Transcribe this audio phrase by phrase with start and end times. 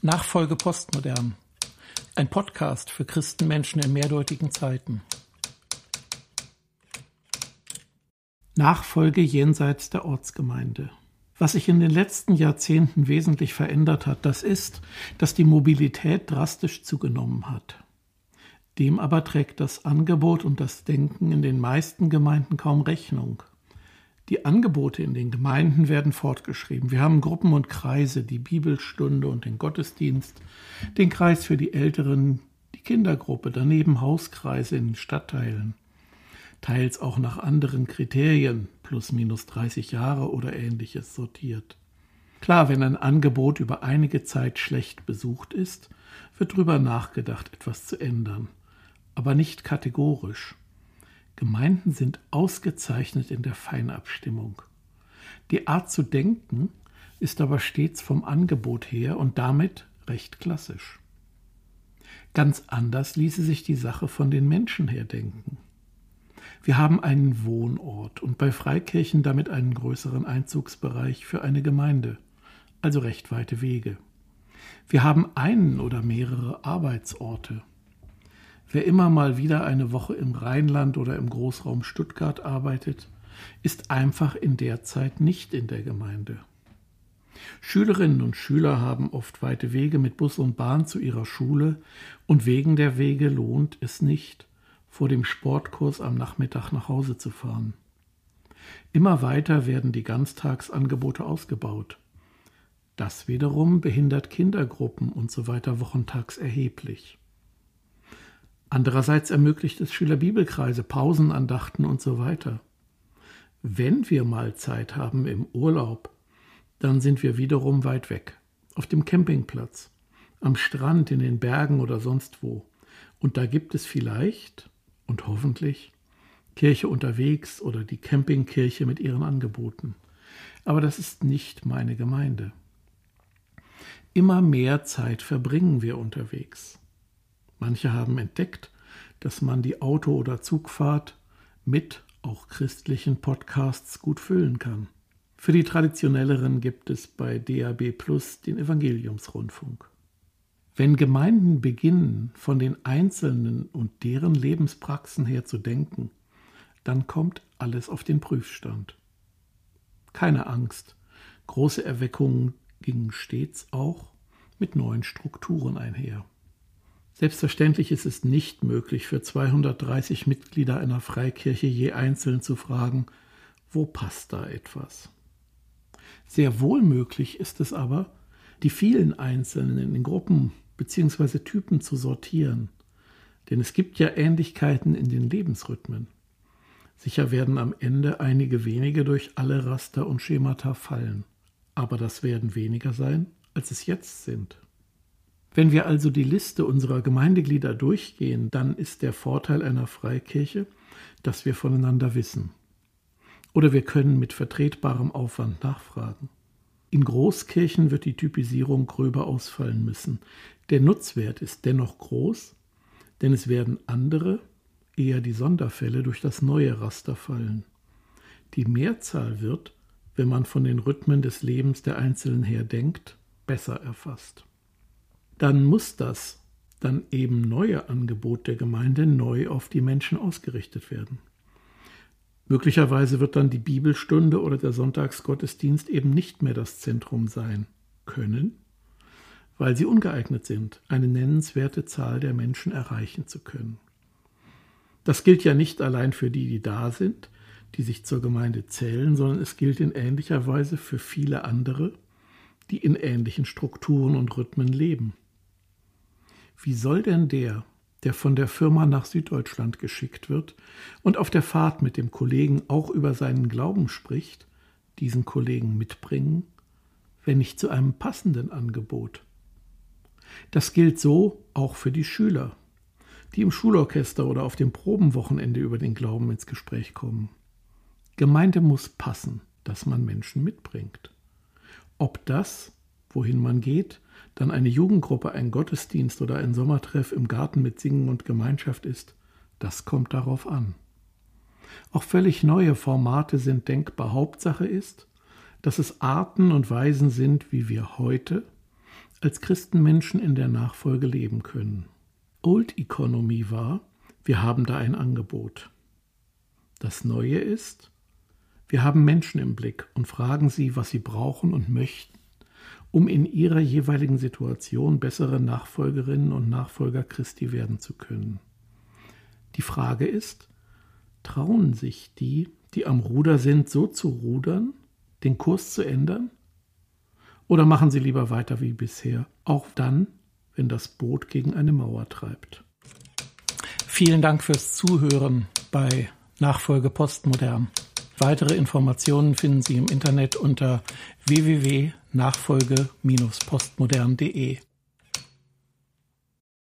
[0.00, 1.34] Nachfolge Postmodern.
[2.14, 5.02] Ein Podcast für Christenmenschen in mehrdeutigen Zeiten.
[8.54, 10.92] Nachfolge jenseits der Ortsgemeinde.
[11.36, 14.82] Was sich in den letzten Jahrzehnten wesentlich verändert hat, das ist,
[15.18, 17.82] dass die Mobilität drastisch zugenommen hat.
[18.78, 23.42] Dem aber trägt das Angebot und das Denken in den meisten Gemeinden kaum Rechnung.
[24.28, 26.90] Die Angebote in den Gemeinden werden fortgeschrieben.
[26.90, 30.42] Wir haben Gruppen und Kreise, die Bibelstunde und den Gottesdienst,
[30.98, 32.40] den Kreis für die Älteren,
[32.74, 35.74] die Kindergruppe, daneben Hauskreise in den Stadtteilen.
[36.60, 41.76] Teils auch nach anderen Kriterien, plus minus 30 Jahre oder ähnliches sortiert.
[42.40, 45.88] Klar, wenn ein Angebot über einige Zeit schlecht besucht ist,
[46.36, 48.48] wird darüber nachgedacht, etwas zu ändern,
[49.14, 50.54] aber nicht kategorisch.
[51.38, 54.60] Gemeinden sind ausgezeichnet in der Feinabstimmung.
[55.52, 56.70] Die Art zu denken
[57.20, 60.98] ist aber stets vom Angebot her und damit recht klassisch.
[62.34, 65.58] Ganz anders ließe sich die Sache von den Menschen her denken.
[66.64, 72.18] Wir haben einen Wohnort und bei Freikirchen damit einen größeren Einzugsbereich für eine Gemeinde,
[72.82, 73.96] also recht weite Wege.
[74.88, 77.62] Wir haben einen oder mehrere Arbeitsorte.
[78.70, 83.08] Wer immer mal wieder eine Woche im Rheinland oder im Großraum Stuttgart arbeitet,
[83.62, 86.38] ist einfach in der Zeit nicht in der Gemeinde.
[87.60, 91.80] Schülerinnen und Schüler haben oft weite Wege mit Bus und Bahn zu ihrer Schule
[92.26, 94.46] und wegen der Wege lohnt es nicht,
[94.90, 97.74] vor dem Sportkurs am Nachmittag nach Hause zu fahren.
[98.92, 101.98] Immer weiter werden die Ganztagsangebote ausgebaut.
[102.96, 107.18] Das wiederum behindert Kindergruppen und so weiter wochentags erheblich.
[108.70, 112.60] Andererseits ermöglicht es Schülerbibelkreise, Pausenandachten und so weiter.
[113.62, 116.10] Wenn wir mal Zeit haben im Urlaub,
[116.78, 118.38] dann sind wir wiederum weit weg,
[118.74, 119.90] auf dem Campingplatz,
[120.40, 122.66] am Strand, in den Bergen oder sonst wo.
[123.18, 124.70] Und da gibt es vielleicht
[125.06, 125.92] und hoffentlich
[126.54, 129.94] Kirche unterwegs oder die Campingkirche mit ihren Angeboten.
[130.64, 132.52] Aber das ist nicht meine Gemeinde.
[134.12, 136.78] Immer mehr Zeit verbringen wir unterwegs.
[137.58, 138.70] Manche haben entdeckt,
[139.20, 141.18] dass man die Auto- oder Zugfahrt
[141.64, 144.88] mit auch christlichen Podcasts gut füllen kann.
[145.36, 149.88] Für die traditionelleren gibt es bei DAB Plus den Evangeliumsrundfunk.
[150.74, 156.10] Wenn Gemeinden beginnen, von den Einzelnen und deren Lebenspraxen her zu denken,
[156.84, 158.96] dann kommt alles auf den Prüfstand.
[160.12, 160.96] Keine Angst,
[161.46, 164.12] große Erweckungen gingen stets auch
[164.58, 166.24] mit neuen Strukturen einher.
[167.18, 173.06] Selbstverständlich ist es nicht möglich, für 230 Mitglieder einer Freikirche je einzeln zu fragen,
[173.72, 175.08] wo passt da etwas?
[176.28, 178.12] Sehr wohl möglich ist es aber,
[178.62, 181.40] die vielen Einzelnen in Gruppen bzw.
[181.40, 182.68] Typen zu sortieren.
[183.50, 186.06] Denn es gibt ja Ähnlichkeiten in den Lebensrhythmen.
[186.98, 191.24] Sicher werden am Ende einige wenige durch alle Raster und Schemata fallen.
[191.74, 194.56] Aber das werden weniger sein, als es jetzt sind.
[195.54, 200.66] Wenn wir also die Liste unserer Gemeindeglieder durchgehen, dann ist der Vorteil einer Freikirche,
[201.22, 202.50] dass wir voneinander wissen.
[203.54, 206.28] Oder wir können mit vertretbarem Aufwand nachfragen.
[206.90, 210.20] In Großkirchen wird die Typisierung gröber ausfallen müssen.
[210.70, 212.54] Der Nutzwert ist dennoch groß,
[213.20, 214.40] denn es werden andere,
[214.96, 217.64] eher die Sonderfälle, durch das neue Raster fallen.
[218.54, 219.74] Die Mehrzahl wird,
[220.14, 223.16] wenn man von den Rhythmen des Lebens der Einzelnen her denkt,
[223.46, 224.47] besser erfasst
[225.38, 226.44] dann muss das
[226.80, 231.18] dann eben neue Angebot der Gemeinde neu auf die Menschen ausgerichtet werden.
[232.46, 237.66] Möglicherweise wird dann die Bibelstunde oder der Sonntagsgottesdienst eben nicht mehr das Zentrum sein
[238.06, 238.56] können,
[239.58, 243.78] weil sie ungeeignet sind, eine nennenswerte Zahl der Menschen erreichen zu können.
[245.04, 247.28] Das gilt ja nicht allein für die, die da sind,
[247.74, 251.92] die sich zur Gemeinde zählen, sondern es gilt in ähnlicher Weise für viele andere,
[252.70, 255.12] die in ähnlichen Strukturen und Rhythmen leben.
[256.60, 257.64] Wie soll denn der,
[258.02, 260.56] der von der Firma nach Süddeutschland geschickt wird
[261.02, 264.46] und auf der Fahrt mit dem Kollegen auch über seinen Glauben spricht,
[264.98, 266.44] diesen Kollegen mitbringen,
[267.24, 269.22] wenn nicht zu einem passenden Angebot?
[270.50, 272.56] Das gilt so auch für die Schüler,
[273.34, 277.28] die im Schulorchester oder auf dem Probenwochenende über den Glauben ins Gespräch kommen.
[278.16, 281.12] Gemeinde muss passen, dass man Menschen mitbringt.
[281.98, 282.72] Ob das,
[283.10, 284.00] wohin man geht,
[284.34, 289.14] dann eine Jugendgruppe, ein Gottesdienst oder ein Sommertreff im Garten mit Singen und Gemeinschaft ist,
[289.58, 290.74] das kommt darauf an.
[291.90, 294.12] Auch völlig neue Formate sind denkbar.
[294.12, 295.06] Hauptsache ist,
[295.62, 298.44] dass es Arten und Weisen sind, wie wir heute
[299.20, 301.86] als Christenmenschen in der Nachfolge leben können.
[302.42, 303.80] Old Economy war,
[304.24, 305.70] wir haben da ein Angebot.
[306.78, 307.90] Das Neue ist,
[308.68, 312.17] wir haben Menschen im Blick und fragen sie, was sie brauchen und möchten,
[312.90, 318.40] um in ihrer jeweiligen Situation bessere Nachfolgerinnen und Nachfolger Christi werden zu können.
[319.56, 320.48] Die Frage ist,
[321.22, 324.74] trauen sich die, die am Ruder sind, so zu rudern,
[325.24, 326.30] den Kurs zu ändern?
[327.46, 330.06] Oder machen sie lieber weiter wie bisher, auch dann,
[330.54, 332.64] wenn das Boot gegen eine Mauer treibt?
[333.86, 336.08] Vielen Dank fürs Zuhören bei
[336.38, 337.68] Nachfolge Postmodern.
[338.18, 340.82] Weitere Informationen finden Sie im Internet unter
[342.10, 344.67] www.nachfolge-postmodern.de.